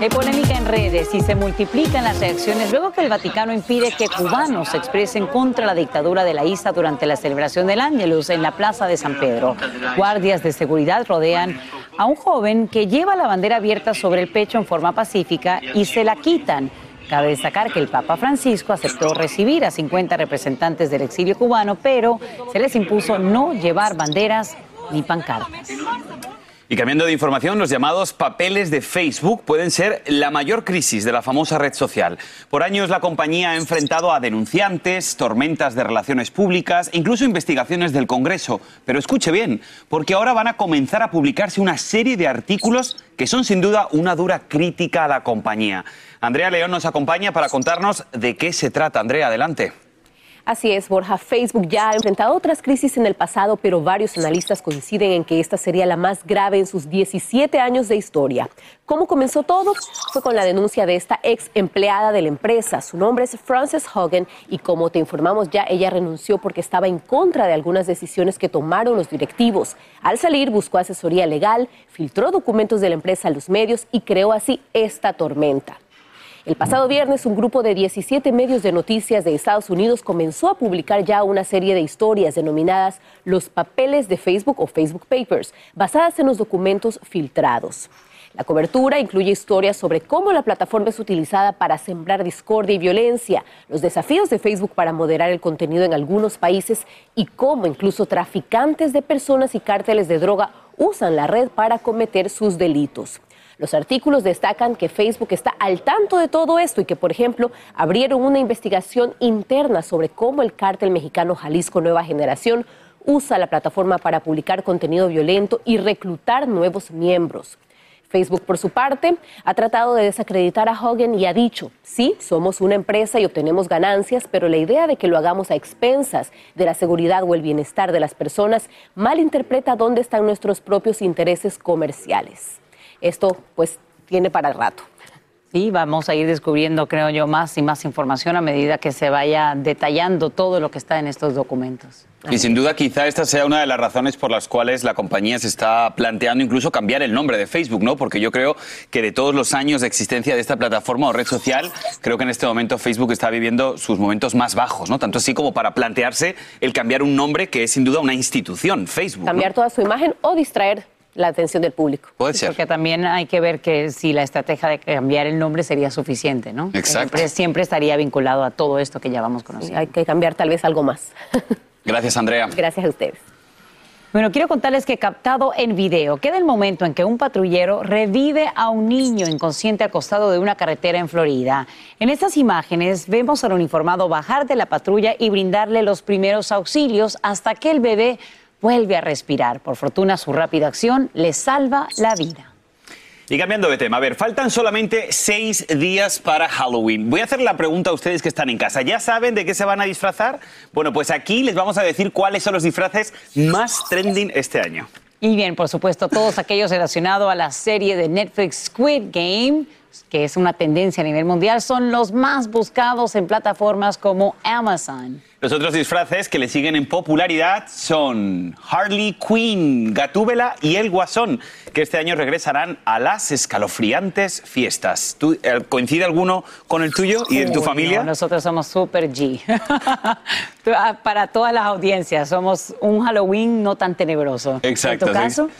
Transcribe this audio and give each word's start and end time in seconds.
Hay 0.00 0.08
polémica 0.10 0.56
en 0.56 0.66
redes 0.66 1.12
y 1.12 1.22
se 1.22 1.34
multiplican 1.34 2.04
las 2.04 2.20
reacciones 2.20 2.70
luego 2.70 2.92
que 2.92 3.00
el 3.00 3.08
Vaticano 3.08 3.52
impide 3.52 3.90
que 3.90 4.06
cubanos 4.06 4.68
se 4.68 4.76
expresen 4.76 5.26
contra 5.26 5.66
la 5.66 5.74
dictadura 5.74 6.22
de 6.22 6.34
la 6.34 6.44
isla 6.44 6.70
durante 6.70 7.04
la 7.06 7.16
celebración 7.16 7.66
del 7.66 7.80
Ángelus 7.80 8.30
en 8.30 8.42
la 8.42 8.52
Plaza 8.52 8.86
de 8.86 8.96
San 8.96 9.18
Pedro. 9.18 9.56
Guardias 9.96 10.44
de 10.44 10.52
seguridad 10.52 11.04
rodean 11.08 11.60
a 11.98 12.04
un 12.06 12.14
joven 12.14 12.68
que 12.68 12.86
lleva 12.86 13.16
la 13.16 13.26
bandera 13.26 13.56
abierta 13.56 13.92
sobre 13.92 14.22
el 14.22 14.30
pecho 14.30 14.56
en 14.58 14.66
forma 14.66 14.92
pacífica 14.92 15.60
y 15.74 15.84
se 15.84 16.04
la 16.04 16.14
quitan. 16.14 16.70
Cabe 17.08 17.28
destacar 17.28 17.72
que 17.72 17.80
el 17.80 17.88
Papa 17.88 18.16
Francisco 18.16 18.72
aceptó 18.72 19.14
recibir 19.14 19.64
a 19.64 19.70
50 19.70 20.16
representantes 20.16 20.90
del 20.90 21.02
exilio 21.02 21.36
cubano, 21.36 21.74
pero 21.76 22.18
se 22.52 22.58
les 22.58 22.74
impuso 22.76 23.18
no 23.18 23.52
llevar 23.52 23.96
banderas 23.96 24.56
ni 24.90 25.02
pancartas. 25.02 25.70
Y 26.66 26.76
cambiando 26.76 27.04
de 27.04 27.12
información, 27.12 27.58
los 27.58 27.68
llamados 27.68 28.14
papeles 28.14 28.70
de 28.70 28.80
Facebook 28.80 29.42
pueden 29.44 29.70
ser 29.70 30.02
la 30.06 30.30
mayor 30.30 30.64
crisis 30.64 31.04
de 31.04 31.12
la 31.12 31.20
famosa 31.20 31.58
red 31.58 31.74
social. 31.74 32.18
Por 32.48 32.62
años 32.62 32.88
la 32.88 33.00
compañía 33.00 33.50
ha 33.50 33.56
enfrentado 33.56 34.10
a 34.10 34.18
denunciantes, 34.18 35.16
tormentas 35.16 35.74
de 35.74 35.84
relaciones 35.84 36.30
públicas, 36.30 36.88
incluso 36.94 37.26
investigaciones 37.26 37.92
del 37.92 38.06
Congreso. 38.06 38.62
Pero 38.86 38.98
escuche 38.98 39.30
bien, 39.30 39.60
porque 39.90 40.14
ahora 40.14 40.32
van 40.32 40.48
a 40.48 40.56
comenzar 40.56 41.02
a 41.02 41.10
publicarse 41.10 41.60
una 41.60 41.76
serie 41.76 42.16
de 42.16 42.28
artículos 42.28 42.96
que 43.18 43.26
son 43.26 43.44
sin 43.44 43.60
duda 43.60 43.88
una 43.92 44.16
dura 44.16 44.48
crítica 44.48 45.04
a 45.04 45.08
la 45.08 45.22
compañía. 45.22 45.84
Andrea 46.22 46.50
León 46.50 46.70
nos 46.70 46.86
acompaña 46.86 47.32
para 47.32 47.50
contarnos 47.50 48.06
de 48.12 48.38
qué 48.38 48.54
se 48.54 48.70
trata. 48.70 49.00
Andrea, 49.00 49.26
adelante. 49.26 49.83
Así 50.46 50.70
es, 50.70 50.90
Borja. 50.90 51.16
Facebook 51.16 51.68
ya 51.68 51.88
ha 51.88 51.94
enfrentado 51.94 52.34
otras 52.34 52.60
crisis 52.60 52.98
en 52.98 53.06
el 53.06 53.14
pasado, 53.14 53.56
pero 53.56 53.80
varios 53.80 54.18
analistas 54.18 54.60
coinciden 54.60 55.12
en 55.12 55.24
que 55.24 55.40
esta 55.40 55.56
sería 55.56 55.86
la 55.86 55.96
más 55.96 56.22
grave 56.26 56.58
en 56.58 56.66
sus 56.66 56.90
17 56.90 57.58
años 57.58 57.88
de 57.88 57.96
historia. 57.96 58.50
¿Cómo 58.84 59.06
comenzó 59.06 59.42
todo? 59.42 59.72
Fue 60.12 60.20
con 60.20 60.36
la 60.36 60.44
denuncia 60.44 60.84
de 60.84 60.96
esta 60.96 61.18
ex 61.22 61.50
empleada 61.54 62.12
de 62.12 62.20
la 62.20 62.28
empresa. 62.28 62.82
Su 62.82 62.98
nombre 62.98 63.24
es 63.24 63.40
Frances 63.40 63.86
Hogan 63.94 64.28
y 64.50 64.58
como 64.58 64.90
te 64.90 64.98
informamos 64.98 65.48
ya, 65.48 65.64
ella 65.66 65.88
renunció 65.88 66.36
porque 66.36 66.60
estaba 66.60 66.88
en 66.88 66.98
contra 66.98 67.46
de 67.46 67.54
algunas 67.54 67.86
decisiones 67.86 68.38
que 68.38 68.50
tomaron 68.50 68.96
los 68.96 69.08
directivos. 69.08 69.76
Al 70.02 70.18
salir 70.18 70.50
buscó 70.50 70.76
asesoría 70.76 71.24
legal, 71.24 71.70
filtró 71.88 72.30
documentos 72.30 72.82
de 72.82 72.90
la 72.90 72.96
empresa 72.96 73.28
a 73.28 73.30
los 73.30 73.48
medios 73.48 73.86
y 73.92 74.02
creó 74.02 74.32
así 74.32 74.60
esta 74.74 75.14
tormenta. 75.14 75.78
El 76.46 76.56
pasado 76.56 76.88
viernes, 76.88 77.24
un 77.24 77.36
grupo 77.36 77.62
de 77.62 77.74
17 77.74 78.30
medios 78.30 78.62
de 78.62 78.70
noticias 78.70 79.24
de 79.24 79.34
Estados 79.34 79.70
Unidos 79.70 80.02
comenzó 80.02 80.50
a 80.50 80.58
publicar 80.58 81.02
ya 81.02 81.22
una 81.22 81.42
serie 81.42 81.74
de 81.74 81.80
historias 81.80 82.34
denominadas 82.34 83.00
Los 83.24 83.48
papeles 83.48 84.08
de 84.08 84.18
Facebook 84.18 84.60
o 84.60 84.66
Facebook 84.66 85.06
Papers, 85.06 85.54
basadas 85.72 86.18
en 86.18 86.26
los 86.26 86.36
documentos 86.36 87.00
filtrados. 87.02 87.88
La 88.34 88.44
cobertura 88.44 88.98
incluye 88.98 89.30
historias 89.30 89.78
sobre 89.78 90.02
cómo 90.02 90.34
la 90.34 90.42
plataforma 90.42 90.90
es 90.90 91.00
utilizada 91.00 91.52
para 91.52 91.78
sembrar 91.78 92.22
discordia 92.22 92.74
y 92.74 92.78
violencia, 92.78 93.42
los 93.70 93.80
desafíos 93.80 94.28
de 94.28 94.38
Facebook 94.38 94.72
para 94.74 94.92
moderar 94.92 95.30
el 95.30 95.40
contenido 95.40 95.84
en 95.84 95.94
algunos 95.94 96.36
países 96.36 96.86
y 97.14 97.24
cómo 97.24 97.66
incluso 97.66 98.04
traficantes 98.04 98.92
de 98.92 99.00
personas 99.00 99.54
y 99.54 99.60
cárteles 99.60 100.08
de 100.08 100.18
droga 100.18 100.50
usan 100.76 101.16
la 101.16 101.26
red 101.26 101.48
para 101.48 101.78
cometer 101.78 102.28
sus 102.28 102.58
delitos. 102.58 103.22
Los 103.56 103.72
artículos 103.72 104.24
destacan 104.24 104.74
que 104.74 104.88
Facebook 104.88 105.28
está 105.30 105.54
al 105.60 105.82
tanto 105.82 106.18
de 106.18 106.28
todo 106.28 106.58
esto 106.58 106.80
y 106.80 106.84
que, 106.84 106.96
por 106.96 107.12
ejemplo, 107.12 107.52
abrieron 107.74 108.22
una 108.22 108.40
investigación 108.40 109.14
interna 109.20 109.82
sobre 109.82 110.08
cómo 110.08 110.42
el 110.42 110.54
cártel 110.54 110.90
mexicano 110.90 111.36
Jalisco 111.36 111.80
Nueva 111.80 112.04
Generación 112.04 112.66
usa 113.04 113.38
la 113.38 113.46
plataforma 113.46 113.98
para 113.98 114.20
publicar 114.20 114.64
contenido 114.64 115.08
violento 115.08 115.60
y 115.64 115.78
reclutar 115.78 116.48
nuevos 116.48 116.90
miembros. 116.90 117.58
Facebook, 118.08 118.42
por 118.42 118.58
su 118.58 118.70
parte, 118.70 119.16
ha 119.44 119.54
tratado 119.54 119.94
de 119.94 120.04
desacreditar 120.04 120.68
a 120.68 120.80
Hogan 120.80 121.16
y 121.16 121.26
ha 121.26 121.34
dicho, 121.34 121.72
sí, 121.82 122.14
somos 122.20 122.60
una 122.60 122.76
empresa 122.76 123.18
y 123.18 123.24
obtenemos 123.24 123.68
ganancias, 123.68 124.28
pero 124.30 124.48
la 124.48 124.56
idea 124.56 124.86
de 124.86 124.96
que 124.96 125.08
lo 125.08 125.18
hagamos 125.18 125.50
a 125.50 125.56
expensas 125.56 126.30
de 126.54 126.64
la 126.64 126.74
seguridad 126.74 127.24
o 127.24 127.34
el 127.34 127.42
bienestar 127.42 127.90
de 127.90 127.98
las 127.98 128.14
personas 128.14 128.68
malinterpreta 128.94 129.74
dónde 129.74 130.00
están 130.00 130.26
nuestros 130.26 130.60
propios 130.60 131.02
intereses 131.02 131.58
comerciales 131.58 132.60
esto 133.04 133.36
pues 133.54 133.78
tiene 134.06 134.30
para 134.30 134.48
el 134.48 134.54
rato. 134.54 134.82
Sí, 135.52 135.70
vamos 135.70 136.08
a 136.08 136.16
ir 136.16 136.26
descubriendo, 136.26 136.88
creo 136.88 137.10
yo, 137.10 137.28
más 137.28 137.56
y 137.56 137.62
más 137.62 137.84
información 137.84 138.34
a 138.34 138.40
medida 138.40 138.78
que 138.78 138.90
se 138.90 139.08
vaya 139.08 139.54
detallando 139.56 140.30
todo 140.30 140.58
lo 140.58 140.72
que 140.72 140.78
está 140.78 140.98
en 140.98 141.06
estos 141.06 141.36
documentos. 141.36 142.06
Y 142.28 142.38
sin 142.38 142.56
duda 142.56 142.74
quizá 142.74 143.06
esta 143.06 143.24
sea 143.24 143.46
una 143.46 143.60
de 143.60 143.66
las 143.66 143.78
razones 143.78 144.16
por 144.16 144.32
las 144.32 144.48
cuales 144.48 144.82
la 144.82 144.94
compañía 144.94 145.38
se 145.38 145.46
está 145.46 145.94
planteando 145.94 146.42
incluso 146.42 146.72
cambiar 146.72 147.02
el 147.02 147.12
nombre 147.12 147.38
de 147.38 147.46
Facebook, 147.46 147.84
¿no? 147.84 147.96
Porque 147.96 148.18
yo 148.18 148.32
creo 148.32 148.56
que 148.90 149.00
de 149.00 149.12
todos 149.12 149.32
los 149.32 149.54
años 149.54 149.82
de 149.82 149.86
existencia 149.86 150.34
de 150.34 150.40
esta 150.40 150.56
plataforma 150.56 151.06
o 151.06 151.12
red 151.12 151.26
social, 151.26 151.70
creo 152.00 152.18
que 152.18 152.24
en 152.24 152.30
este 152.30 152.46
momento 152.46 152.76
Facebook 152.76 153.12
está 153.12 153.30
viviendo 153.30 153.78
sus 153.78 154.00
momentos 154.00 154.34
más 154.34 154.56
bajos, 154.56 154.90
¿no? 154.90 154.98
Tanto 154.98 155.18
así 155.18 155.34
como 155.34 155.52
para 155.54 155.72
plantearse 155.72 156.34
el 156.60 156.72
cambiar 156.72 157.00
un 157.00 157.14
nombre 157.14 157.48
que 157.48 157.62
es 157.62 157.70
sin 157.70 157.84
duda 157.84 158.00
una 158.00 158.14
institución, 158.14 158.88
Facebook. 158.88 159.26
Cambiar 159.26 159.52
toda 159.52 159.70
su 159.70 159.82
imagen 159.82 160.16
o 160.22 160.34
distraer 160.34 160.93
la 161.14 161.28
atención 161.28 161.62
del 161.62 161.72
público. 161.72 162.10
Puede 162.16 162.34
ser. 162.34 162.50
Porque 162.50 162.66
también 162.66 163.04
hay 163.04 163.26
que 163.26 163.40
ver 163.40 163.60
que 163.60 163.90
si 163.90 164.12
la 164.12 164.22
estrategia 164.22 164.68
de 164.68 164.78
cambiar 164.78 165.26
el 165.26 165.38
nombre 165.38 165.62
sería 165.62 165.90
suficiente, 165.90 166.52
¿no? 166.52 166.70
Exacto. 166.72 167.16
Siempre, 167.28 167.62
estaría 167.62 167.96
vinculado 167.96 168.44
a 168.44 168.50
todo 168.50 168.78
esto 168.78 169.00
que 169.00 169.10
ya 169.10 169.20
vamos 169.22 169.42
conociendo. 169.42 169.78
Hay 169.78 169.86
que 169.86 170.04
cambiar 170.04 170.34
tal 170.34 170.48
vez 170.48 170.64
algo 170.64 170.82
más. 170.82 171.12
Gracias, 171.84 172.16
Andrea. 172.16 172.48
Gracias 172.54 172.84
a 172.84 172.88
ustedes. 172.88 173.18
Bueno, 174.14 174.30
quiero 174.30 174.46
contarles 174.46 174.86
que 174.86 174.96
captado 174.96 175.50
en 175.56 175.74
video 175.74 176.18
queda 176.18 176.38
el 176.38 176.44
momento 176.44 176.84
en 176.84 176.94
que 176.94 177.04
un 177.04 177.18
patrullero 177.18 177.82
revive 177.82 178.48
a 178.54 178.68
un 178.68 178.88
niño 178.88 179.26
inconsciente 179.26 179.82
acostado 179.82 180.30
de 180.30 180.38
una 180.38 180.54
carretera 180.54 181.00
en 181.00 181.08
Florida. 181.08 181.66
En 181.98 182.08
estas 182.10 182.36
imágenes 182.36 183.08
vemos 183.08 183.42
al 183.42 183.54
uniformado 183.54 184.08
bajar 184.08 184.46
de 184.46 184.54
la 184.54 184.66
patrulla 184.66 185.16
y 185.18 185.30
brindarle 185.30 185.82
los 185.82 186.02
primeros 186.02 186.52
auxilios 186.52 187.18
hasta 187.22 187.56
que 187.56 187.72
el 187.72 187.80
bebé 187.80 188.20
vuelve 188.64 188.96
a 188.96 189.02
respirar. 189.02 189.60
Por 189.60 189.76
fortuna, 189.76 190.16
su 190.16 190.32
rápida 190.32 190.68
acción 190.68 191.10
le 191.12 191.34
salva 191.34 191.86
la 191.98 192.14
vida. 192.14 192.50
Y 193.28 193.36
cambiando 193.36 193.68
de 193.68 193.76
tema, 193.76 193.98
a 193.98 194.00
ver, 194.00 194.14
faltan 194.14 194.50
solamente 194.50 195.08
seis 195.10 195.66
días 195.68 196.18
para 196.18 196.48
Halloween. 196.48 197.10
Voy 197.10 197.20
a 197.20 197.24
hacer 197.24 197.42
la 197.42 197.58
pregunta 197.58 197.90
a 197.90 197.92
ustedes 197.92 198.22
que 198.22 198.28
están 198.28 198.48
en 198.48 198.56
casa. 198.56 198.80
¿Ya 198.80 199.00
saben 199.00 199.34
de 199.34 199.44
qué 199.44 199.54
se 199.54 199.66
van 199.66 199.82
a 199.82 199.84
disfrazar? 199.84 200.40
Bueno, 200.72 200.94
pues 200.94 201.10
aquí 201.10 201.42
les 201.42 201.54
vamos 201.54 201.76
a 201.76 201.82
decir 201.82 202.10
cuáles 202.10 202.42
son 202.42 202.54
los 202.54 202.62
disfraces 202.62 203.12
más 203.34 203.84
trending 203.90 204.32
este 204.34 204.60
año. 204.60 204.88
Y 205.20 205.36
bien, 205.36 205.56
por 205.56 205.68
supuesto, 205.68 206.08
todos 206.08 206.38
aquellos 206.38 206.70
relacionados 206.70 207.30
a 207.30 207.34
la 207.34 207.50
serie 207.50 207.96
de 207.96 208.08
Netflix 208.08 208.64
Squid 208.66 209.04
Game, 209.12 209.66
que 210.08 210.24
es 210.24 210.38
una 210.38 210.54
tendencia 210.54 211.02
a 211.02 211.04
nivel 211.04 211.26
mundial, 211.26 211.60
son 211.60 211.92
los 211.92 212.12
más 212.12 212.50
buscados 212.50 213.14
en 213.14 213.26
plataformas 213.26 213.98
como 213.98 214.36
Amazon. 214.42 215.22
Los 215.44 215.52
otros 215.52 215.74
disfraces 215.74 216.30
que 216.30 216.38
le 216.38 216.48
siguen 216.48 216.74
en 216.74 216.86
popularidad 216.86 217.66
son 217.68 218.56
Harley 218.66 219.12
Quinn, 219.12 219.92
Gatúbela 219.92 220.56
y 220.62 220.76
El 220.76 220.88
Guasón, 220.88 221.38
que 221.74 221.82
este 221.82 221.98
año 221.98 222.14
regresarán 222.14 222.78
a 222.86 222.98
las 222.98 223.30
escalofriantes 223.30 224.40
fiestas. 224.46 225.18
Eh, 225.42 225.60
¿Coincide 225.68 226.04
alguno 226.04 226.44
con 226.66 226.82
el 226.82 226.94
tuyo 226.94 227.24
y 227.28 227.40
de 227.40 227.50
tu 227.50 227.60
familia? 227.60 228.02
nosotros 228.02 228.42
somos 228.42 228.66
super 228.68 229.10
G. 229.12 229.42
Ah, 230.66 231.00
para 231.02 231.26
todas 231.26 231.52
las 231.52 231.66
audiencias, 231.66 232.30
somos 232.30 232.74
un 232.80 233.04
Halloween 233.04 233.62
no 233.62 233.76
tan 233.76 233.94
tenebroso. 233.94 234.60
Exacto. 234.62 235.04
¿En 235.04 235.12
tu 235.12 235.18
caso? 235.18 235.50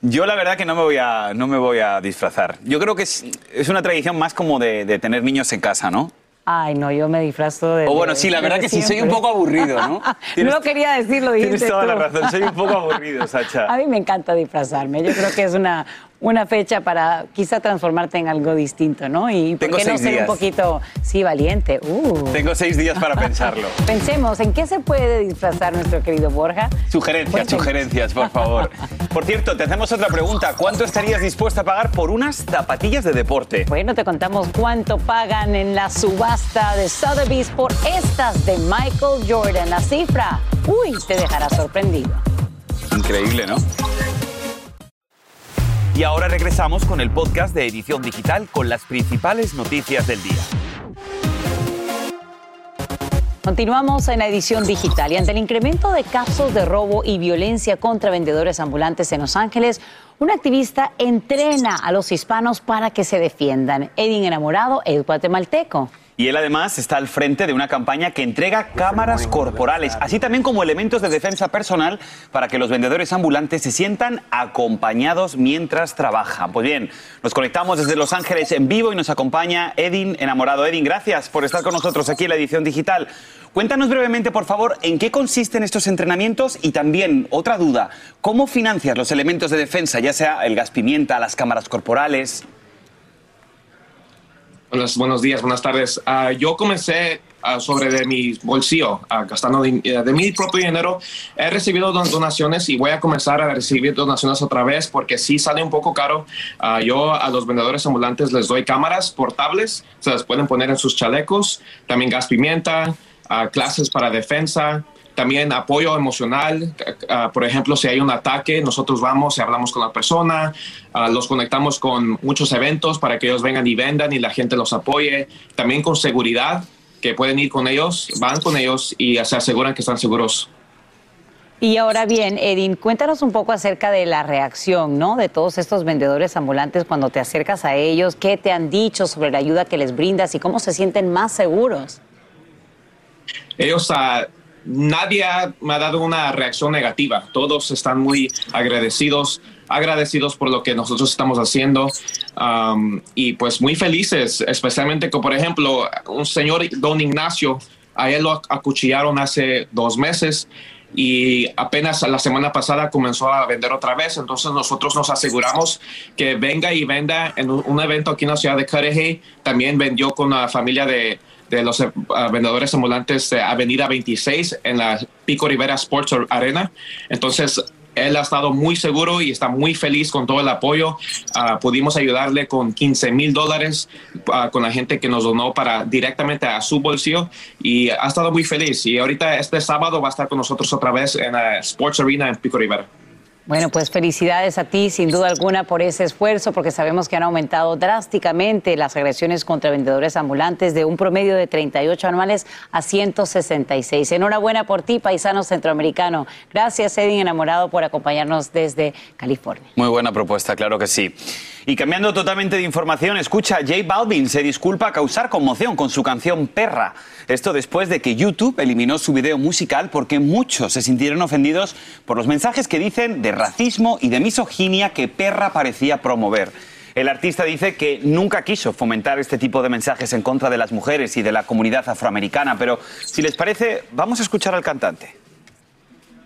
Yo 0.00 0.24
la 0.24 0.36
verdad 0.36 0.56
que 0.56 0.64
no 0.64 0.74
me 0.74 0.80
voy 0.80 0.96
a, 0.96 1.34
no 1.34 1.46
me 1.46 1.58
voy 1.58 1.80
a 1.80 2.00
disfrazar. 2.00 2.56
Yo 2.64 2.80
creo 2.80 2.94
que 2.94 3.02
es, 3.02 3.26
es 3.52 3.68
una 3.68 3.82
tradición 3.82 4.18
más 4.18 4.32
como 4.32 4.58
de, 4.58 4.86
de 4.86 4.98
tener 4.98 5.22
niños 5.22 5.52
en 5.52 5.60
casa, 5.60 5.90
¿no? 5.90 6.10
Ay, 6.46 6.74
no, 6.74 6.92
yo 6.92 7.08
me 7.08 7.20
disfrazo 7.22 7.76
de. 7.76 7.86
O 7.86 7.94
bueno, 7.94 8.14
sí, 8.14 8.28
la 8.28 8.42
verdad 8.42 8.60
que 8.60 8.68
sí, 8.68 8.82
soy 8.82 9.00
un 9.00 9.08
poco 9.08 9.28
aburrido, 9.28 9.80
¿no? 9.88 10.02
no 10.36 10.60
quería 10.60 10.92
decirlo, 10.92 11.32
dijiste 11.32 11.56
Tienes 11.56 11.70
toda 11.70 11.86
la 11.86 11.94
razón, 11.94 12.30
soy 12.30 12.42
un 12.42 12.54
poco 12.54 12.76
aburrido, 12.76 13.26
Sacha. 13.26 13.66
A 13.72 13.78
mí 13.78 13.86
me 13.86 13.96
encanta 13.96 14.34
disfrazarme. 14.34 15.02
Yo 15.02 15.12
creo 15.12 15.30
que 15.34 15.44
es 15.44 15.54
una, 15.54 15.86
una 16.20 16.46
fecha 16.46 16.80
para 16.80 17.26
quizá 17.34 17.60
transformarte 17.60 18.18
en 18.18 18.28
algo 18.28 18.54
distinto, 18.54 19.08
¿no? 19.08 19.30
Y 19.30 19.56
¿por 19.56 19.76
qué 19.76 19.84
no 19.84 19.98
ser 19.98 20.20
un 20.20 20.26
poquito, 20.26 20.80
sí, 21.02 21.22
valiente? 21.22 21.80
Uh. 21.82 22.32
Tengo 22.32 22.54
seis 22.54 22.76
días 22.76 22.98
para 22.98 23.14
pensarlo. 23.14 23.68
Pensemos, 23.86 24.40
¿en 24.40 24.52
qué 24.52 24.66
se 24.66 24.80
puede 24.80 25.20
disfrazar 25.20 25.74
nuestro 25.74 26.02
querido 26.02 26.30
Borja? 26.30 26.70
Sugerencias, 26.88 27.48
sugerencias, 27.48 28.14
por 28.14 28.30
favor. 28.30 28.70
Por 29.14 29.24
cierto, 29.24 29.56
te 29.56 29.62
hacemos 29.62 29.92
otra 29.92 30.08
pregunta. 30.08 30.54
¿Cuánto 30.56 30.82
estarías 30.82 31.20
dispuesta 31.20 31.60
a 31.60 31.64
pagar 31.64 31.92
por 31.92 32.10
unas 32.10 32.34
zapatillas 32.34 33.04
de 33.04 33.12
deporte? 33.12 33.64
Bueno, 33.68 33.94
te 33.94 34.04
contamos 34.04 34.48
cuánto 34.58 34.98
pagan 34.98 35.54
en 35.54 35.76
la 35.76 35.88
subasta 35.88 36.74
de 36.74 36.88
Sotheby's 36.88 37.48
por 37.50 37.72
estas 37.96 38.44
de 38.44 38.58
Michael 38.58 39.24
Jordan. 39.28 39.70
La 39.70 39.78
cifra, 39.80 40.40
uy, 40.66 40.96
te 41.06 41.14
dejará 41.14 41.48
sorprendido. 41.48 42.10
Increíble, 42.96 43.46
¿no? 43.46 43.56
Y 45.96 46.02
ahora 46.02 46.26
regresamos 46.26 46.84
con 46.84 47.00
el 47.00 47.08
podcast 47.08 47.54
de 47.54 47.68
Edición 47.68 48.02
Digital 48.02 48.48
con 48.50 48.68
las 48.68 48.82
principales 48.82 49.54
noticias 49.54 50.08
del 50.08 50.20
día. 50.24 50.42
Continuamos 53.44 54.08
en 54.08 54.18
la 54.18 54.26
edición 54.26 54.66
digital 54.66 55.12
y 55.12 55.16
ante 55.16 55.30
el 55.30 55.38
incremento 55.38 55.92
de 55.92 56.02
casos 56.02 56.52
de 56.52 56.64
robo 56.64 57.04
y 57.04 57.18
violencia 57.18 57.76
contra 57.76 58.10
vendedores 58.10 58.58
ambulantes 58.58 59.12
en 59.12 59.20
Los 59.20 59.36
Ángeles, 59.36 59.80
un 60.18 60.32
activista 60.32 60.92
entrena 60.98 61.76
a 61.76 61.92
los 61.92 62.10
hispanos 62.10 62.60
para 62.60 62.90
que 62.90 63.04
se 63.04 63.20
defiendan. 63.20 63.90
Edin 63.94 64.24
Enamorado 64.24 64.82
es 64.84 65.06
guatemalteco. 65.06 65.90
Y 66.16 66.28
él 66.28 66.36
además 66.36 66.78
está 66.78 66.96
al 66.96 67.08
frente 67.08 67.48
de 67.48 67.52
una 67.52 67.66
campaña 67.66 68.12
que 68.12 68.22
entrega 68.22 68.68
cámaras 68.68 69.26
corporales, 69.26 69.98
así 70.00 70.20
también 70.20 70.44
como 70.44 70.62
elementos 70.62 71.02
de 71.02 71.08
defensa 71.08 71.48
personal 71.48 71.98
para 72.30 72.46
que 72.46 72.58
los 72.58 72.70
vendedores 72.70 73.12
ambulantes 73.12 73.62
se 73.62 73.72
sientan 73.72 74.22
acompañados 74.30 75.36
mientras 75.36 75.96
trabajan. 75.96 76.52
Pues 76.52 76.64
bien, 76.64 76.90
nos 77.24 77.34
conectamos 77.34 77.78
desde 77.78 77.96
Los 77.96 78.12
Ángeles 78.12 78.52
en 78.52 78.68
vivo 78.68 78.92
y 78.92 78.96
nos 78.96 79.10
acompaña 79.10 79.72
Edin 79.76 80.16
Enamorado. 80.20 80.64
Edin, 80.66 80.84
gracias 80.84 81.28
por 81.28 81.44
estar 81.44 81.64
con 81.64 81.72
nosotros 81.72 82.08
aquí 82.08 82.24
en 82.24 82.30
la 82.30 82.36
edición 82.36 82.62
digital. 82.62 83.08
Cuéntanos 83.52 83.88
brevemente, 83.88 84.30
por 84.30 84.44
favor, 84.44 84.78
en 84.82 84.98
qué 85.00 85.10
consisten 85.10 85.64
estos 85.64 85.86
entrenamientos 85.88 86.58
y 86.62 86.70
también, 86.72 87.26
otra 87.30 87.58
duda, 87.58 87.90
¿cómo 88.20 88.46
financias 88.46 88.96
los 88.96 89.10
elementos 89.10 89.50
de 89.50 89.56
defensa, 89.56 90.00
ya 90.00 90.12
sea 90.12 90.44
el 90.46 90.54
gas 90.54 90.70
pimienta, 90.70 91.18
las 91.18 91.36
cámaras 91.36 91.68
corporales? 91.68 92.44
Buenos, 94.74 94.96
buenos 94.96 95.22
días, 95.22 95.40
buenas 95.40 95.62
tardes. 95.62 96.02
Ah, 96.04 96.32
yo 96.32 96.56
comencé 96.56 97.20
ah, 97.42 97.60
sobre 97.60 97.92
de 97.92 98.04
mi 98.06 98.32
bolsillo, 98.42 99.02
ah, 99.08 99.22
gastando 99.22 99.62
de, 99.62 99.70
de, 99.80 100.12
mi 100.12 100.32
propio 100.32 100.66
dinero. 100.66 100.98
He 101.36 101.48
recibido 101.48 101.92
donaciones 101.92 102.68
y 102.68 102.76
voy 102.76 102.90
a 102.90 102.98
comenzar 102.98 103.40
a 103.40 103.54
recibir 103.54 103.94
donaciones 103.94 104.42
otra 104.42 104.64
vez 104.64 104.88
porque 104.88 105.16
sí 105.16 105.38
sale 105.38 105.62
un 105.62 105.70
poco 105.70 105.94
caro. 105.94 106.26
yo 106.84 107.14
a 107.14 107.30
los 107.30 107.46
vendedores 107.46 107.86
ambulantes 107.86 108.32
les 108.32 108.48
doy 108.48 108.64
cámaras 108.64 109.12
portables, 109.12 109.84
se 110.00 110.10
las 110.10 110.24
pueden 110.24 110.48
poner 110.48 110.70
en 110.70 110.76
sus 110.76 110.96
chalecos, 110.96 111.62
también 111.86 112.10
gas 112.10 112.26
pimienta, 112.26 112.96
clases 113.52 113.88
para 113.88 114.10
defensa, 114.10 114.84
también 115.14 115.52
apoyo 115.52 115.96
emocional, 115.96 116.74
uh, 117.08 117.32
por 117.32 117.44
ejemplo, 117.44 117.76
si 117.76 117.88
hay 117.88 118.00
un 118.00 118.10
ataque, 118.10 118.60
nosotros 118.60 119.00
vamos 119.00 119.38
y 119.38 119.40
hablamos 119.40 119.72
con 119.72 119.82
la 119.82 119.92
persona, 119.92 120.52
uh, 120.94 121.12
los 121.12 121.28
conectamos 121.28 121.78
con 121.78 122.18
muchos 122.22 122.52
eventos 122.52 122.98
para 122.98 123.18
que 123.18 123.26
ellos 123.26 123.42
vengan 123.42 123.66
y 123.66 123.74
vendan 123.74 124.12
y 124.12 124.18
la 124.18 124.30
gente 124.30 124.56
los 124.56 124.72
apoye. 124.72 125.28
También 125.54 125.82
con 125.82 125.96
seguridad, 125.96 126.64
que 127.00 127.14
pueden 127.14 127.38
ir 127.38 127.50
con 127.50 127.68
ellos, 127.68 128.08
van 128.18 128.40
con 128.40 128.56
ellos 128.56 128.94
y 128.98 129.16
se 129.24 129.36
aseguran 129.36 129.74
que 129.74 129.82
están 129.82 129.98
seguros. 129.98 130.48
Y 131.60 131.76
ahora 131.76 132.04
bien, 132.04 132.36
Edin, 132.36 132.76
cuéntanos 132.76 133.22
un 133.22 133.30
poco 133.30 133.52
acerca 133.52 133.90
de 133.90 134.04
la 134.06 134.22
reacción, 134.22 134.98
¿no? 134.98 135.16
De 135.16 135.28
todos 135.28 135.56
estos 135.56 135.84
vendedores 135.84 136.36
ambulantes 136.36 136.84
cuando 136.84 137.10
te 137.10 137.20
acercas 137.20 137.64
a 137.64 137.74
ellos, 137.76 138.16
qué 138.16 138.36
te 138.36 138.52
han 138.52 138.68
dicho 138.68 139.06
sobre 139.06 139.30
la 139.30 139.38
ayuda 139.38 139.64
que 139.64 139.78
les 139.78 139.94
brindas 139.94 140.34
y 140.34 140.40
cómo 140.40 140.58
se 140.58 140.72
sienten 140.72 141.12
más 141.12 141.32
seguros. 141.32 142.00
Ellos 143.56 143.88
uh, 143.90 144.26
nadie 144.64 145.24
me 145.60 145.74
ha 145.74 145.78
dado 145.78 146.00
una 146.00 146.32
reacción 146.32 146.72
negativa. 146.72 147.28
Todos 147.32 147.70
están 147.70 148.00
muy 148.00 148.30
agradecidos, 148.52 149.40
agradecidos 149.68 150.36
por 150.36 150.50
lo 150.50 150.62
que 150.62 150.74
nosotros 150.74 151.10
estamos 151.10 151.38
haciendo 151.38 151.88
um, 152.36 153.00
y 153.14 153.34
pues 153.34 153.60
muy 153.60 153.74
felices, 153.74 154.42
especialmente 154.46 155.10
con, 155.10 155.20
por 155.20 155.34
ejemplo, 155.34 155.88
un 156.08 156.26
señor 156.26 156.68
don 156.78 157.00
Ignacio, 157.00 157.58
a 157.94 158.10
él 158.10 158.24
lo 158.24 158.42
acuchillaron 158.48 159.18
hace 159.18 159.68
dos 159.70 159.96
meses 159.96 160.48
y 160.96 161.48
apenas 161.56 162.02
la 162.02 162.18
semana 162.18 162.52
pasada 162.52 162.88
comenzó 162.88 163.32
a 163.32 163.46
vender 163.46 163.72
otra 163.72 163.94
vez. 163.94 164.16
Entonces 164.16 164.52
nosotros 164.52 164.94
nos 164.94 165.10
aseguramos 165.10 165.80
que 166.16 166.36
venga 166.36 166.72
y 166.72 166.84
venda 166.84 167.32
en 167.36 167.50
un, 167.50 167.80
evento 167.80 168.12
aquí 168.12 168.24
en 168.24 168.30
la 168.30 168.36
ciudad 168.36 168.56
de 168.56 168.66
Cudahy. 168.66 169.20
También 169.42 169.76
vendió 169.76 170.10
con 170.10 170.30
la 170.30 170.48
familia 170.48 170.86
de 170.86 171.18
de 171.50 171.62
los 171.62 171.80
eh, 171.80 171.90
vendedores 172.32 172.72
ambulantes 172.74 173.30
de 173.30 173.40
Avenida 173.40 173.88
26 173.88 174.60
en 174.64 174.78
la 174.78 174.98
Pico 175.24 175.48
Rivera 175.48 175.74
Sports 175.74 176.14
Arena. 176.30 176.70
Entonces, 177.08 177.62
él 177.94 178.16
ha 178.16 178.22
estado 178.22 178.52
muy 178.52 178.76
seguro 178.76 179.20
y 179.20 179.30
está 179.30 179.48
muy 179.48 179.74
feliz 179.74 180.10
con 180.10 180.26
todo 180.26 180.40
el 180.40 180.48
apoyo. 180.48 180.96
Uh, 181.36 181.58
pudimos 181.60 181.96
ayudarle 181.96 182.46
con 182.48 182.72
15 182.72 183.12
mil 183.12 183.32
dólares 183.32 183.88
uh, 184.26 184.50
con 184.50 184.62
la 184.62 184.72
gente 184.72 184.98
que 184.98 185.08
nos 185.08 185.24
donó 185.24 185.54
para 185.54 185.84
directamente 185.84 186.46
a 186.46 186.60
su 186.60 186.80
bolsillo 186.80 187.28
y 187.62 187.90
ha 187.90 188.06
estado 188.06 188.32
muy 188.32 188.44
feliz. 188.44 188.84
Y 188.86 188.98
ahorita 188.98 189.38
este 189.38 189.60
sábado 189.60 190.00
va 190.00 190.08
a 190.08 190.10
estar 190.10 190.28
con 190.28 190.38
nosotros 190.38 190.72
otra 190.72 190.90
vez 190.90 191.14
en 191.16 191.32
la 191.32 191.58
Sports 191.58 192.00
Arena 192.00 192.28
en 192.28 192.36
Pico 192.36 192.58
Rivera. 192.58 192.86
Bueno, 193.46 193.68
pues 193.68 193.90
felicidades 193.90 194.56
a 194.56 194.64
ti, 194.64 194.88
sin 194.88 195.10
duda 195.10 195.28
alguna, 195.28 195.64
por 195.64 195.82
ese 195.82 196.04
esfuerzo, 196.04 196.52
porque 196.52 196.70
sabemos 196.70 197.10
que 197.10 197.16
han 197.16 197.24
aumentado 197.24 197.76
drásticamente 197.76 198.74
las 198.74 198.96
agresiones 198.96 199.44
contra 199.44 199.70
vendedores 199.70 200.16
ambulantes 200.16 200.72
de 200.72 200.86
un 200.86 200.96
promedio 200.96 201.36
de 201.36 201.46
38 201.46 202.08
anuales 202.08 202.46
a 202.72 202.80
166. 202.80 204.12
Enhorabuena 204.12 204.64
por 204.64 204.80
ti, 204.80 204.98
paisano 204.98 205.42
centroamericano. 205.42 206.26
Gracias, 206.54 206.96
Edwin 206.96 207.20
Enamorado, 207.20 207.68
por 207.68 207.84
acompañarnos 207.84 208.50
desde 208.50 208.94
California. 209.18 209.68
Muy 209.76 209.88
buena 209.88 210.10
propuesta, 210.10 210.56
claro 210.56 210.78
que 210.78 210.86
sí. 210.86 211.14
Y 211.66 211.76
cambiando 211.76 212.12
totalmente 212.12 212.56
de 212.56 212.62
información, 212.62 213.16
escucha, 213.16 213.60
J 213.66 213.76
Balvin 213.86 214.28
se 214.28 214.42
disculpa 214.42 214.88
a 214.88 214.92
causar 214.92 215.30
conmoción 215.30 215.76
con 215.76 215.88
su 215.88 216.02
canción 216.02 216.46
Perra. 216.46 216.94
Esto 217.26 217.54
después 217.54 217.88
de 217.88 218.02
que 218.02 218.16
YouTube 218.16 218.60
eliminó 218.60 218.98
su 218.98 219.14
video 219.14 219.38
musical 219.38 219.88
porque 219.88 220.18
muchos 220.18 220.74
se 220.74 220.82
sintieron 220.82 221.22
ofendidos 221.22 221.74
por 222.04 222.18
los 222.18 222.26
mensajes 222.26 222.68
que 222.68 222.78
dicen 222.78 223.22
de 223.22 223.32
racismo 223.32 223.98
y 224.02 224.10
de 224.10 224.20
misoginia 224.20 224.90
que 224.90 225.08
Perra 225.08 225.54
parecía 225.54 226.02
promover. 226.02 226.52
El 226.94 227.08
artista 227.08 227.44
dice 227.44 227.76
que 227.76 227.98
nunca 228.02 228.44
quiso 228.44 228.74
fomentar 228.74 229.18
este 229.18 229.38
tipo 229.38 229.62
de 229.62 229.70
mensajes 229.70 230.12
en 230.12 230.20
contra 230.20 230.50
de 230.50 230.58
las 230.58 230.70
mujeres 230.70 231.16
y 231.16 231.22
de 231.22 231.32
la 231.32 231.44
comunidad 231.44 231.88
afroamericana, 231.88 232.58
pero 232.58 232.78
si 233.04 233.22
les 233.22 233.36
parece, 233.36 233.84
vamos 233.92 234.20
a 234.20 234.22
escuchar 234.22 234.54
al 234.54 234.62
cantante. 234.62 235.16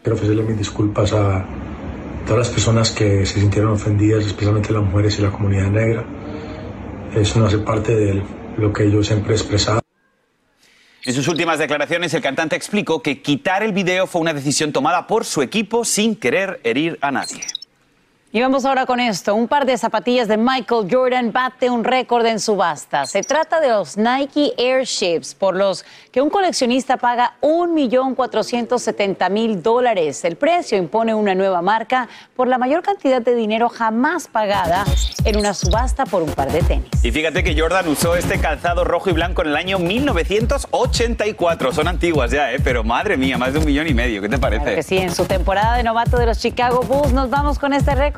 Quiero 0.03 0.16
ofrecerle 0.16 0.42
mis 0.42 0.59
disculpas 0.59 1.12
a 1.12 1.46
todas 2.29 2.47
las 2.47 2.51
personas 2.51 2.91
que 2.91 3.25
se 3.25 3.41
sintieron 3.41 3.73
ofendidas, 3.73 4.27
especialmente 4.27 4.71
las 4.71 4.83
mujeres 4.83 5.19
y 5.19 5.23
la 5.23 5.31
comunidad 5.31 5.71
negra. 5.71 6.05
Eso 7.14 7.41
no 7.41 7.47
hace 7.47 7.59
parte 7.59 7.97
de 7.97 8.23
lo 8.59 8.71
que 8.71 8.91
yo 8.91 9.03
siempre 9.03 9.33
he 9.33 9.37
expresado. 9.37 9.81
En 11.05 11.14
sus 11.14 11.27
últimas 11.27 11.59
declaraciones, 11.59 12.12
el 12.12 12.21
cantante 12.21 12.55
explicó 12.55 13.03
que 13.03 13.23
quitar 13.23 13.62
el 13.62 13.73
video 13.73 14.07
fue 14.07 14.21
una 14.21 14.35
decisión 14.35 14.73
tomada 14.73 15.07
por 15.07 15.25
su 15.25 15.41
equipo 15.41 15.87
sin 15.87 16.17
querer 16.17 16.61
herir 16.64 16.99
a 17.01 17.11
nadie. 17.11 17.41
Y 18.31 18.43
vamos 18.43 18.67
ahora 18.67 18.85
con 18.85 19.01
esto. 19.01 19.35
Un 19.35 19.49
par 19.49 19.64
de 19.64 19.79
zapatillas 19.79 20.29
de 20.29 20.37
Michael 20.37 20.87
Jordan 20.91 21.33
bate 21.33 21.71
un 21.71 21.83
récord 21.83 22.27
en 22.27 22.41
subasta. 22.41 23.07
Se 23.07 23.23
trata 23.23 23.59
de 23.59 23.69
los 23.69 23.97
Nike 23.97 24.53
Airships, 24.59 25.35
por 25.35 25.57
los 25.57 25.87
que 26.12 26.21
un 26.21 26.29
coleccionista 26.29 26.99
paga 26.99 27.37
1.470.000 27.41 29.62
dólares. 29.62 30.27
El 30.27 30.37
precio 30.37 30.77
impone 30.77 31.14
una 31.14 31.35
nueva 31.35 31.62
marca 31.62 32.07
por 32.37 32.49
la 32.49 32.59
mayor 32.59 32.83
cantidad 32.83 33.23
de 33.23 33.35
dinero 33.35 33.71
jamás 33.71 34.29
pagada 34.29 34.85
en 35.25 35.38
una 35.38 35.55
subasta 35.55 36.05
por 36.05 36.23
un 36.23 36.33
par 36.33 36.53
de 36.53 36.61
tenis. 36.61 36.91
Y 37.03 37.11
fíjate 37.11 37.43
que 37.43 37.59
Jordan 37.59 37.88
usó 37.88 38.14
este 38.14 38.38
calzado 38.38 38.85
rojo 38.85 39.09
y 39.09 39.14
blanco 39.14 39.41
en 39.41 39.49
el 39.49 39.57
año 39.57 39.79
1984. 39.79 41.73
Son 41.73 41.88
antiguas 41.88 42.31
ya, 42.31 42.53
¿eh? 42.53 42.61
pero 42.62 42.85
madre 42.85 43.17
mía, 43.17 43.38
más 43.38 43.55
de 43.55 43.61
un 43.61 43.64
millón 43.64 43.87
y 43.87 43.95
medio. 43.95 44.21
¿Qué 44.21 44.29
te 44.29 44.37
parece? 44.37 44.64
Claro 44.64 44.77
que 44.77 44.83
sí, 44.83 44.99
en 44.99 45.14
su 45.14 45.25
temporada 45.25 45.79
de 45.79 45.83
novato 45.83 46.19
de 46.19 46.27
los 46.27 46.38
Chicago 46.38 46.83
Bulls 46.83 47.14
nos 47.14 47.31
vamos 47.31 47.59
con 47.59 47.73
este 47.73 47.95
récord. 47.95 48.18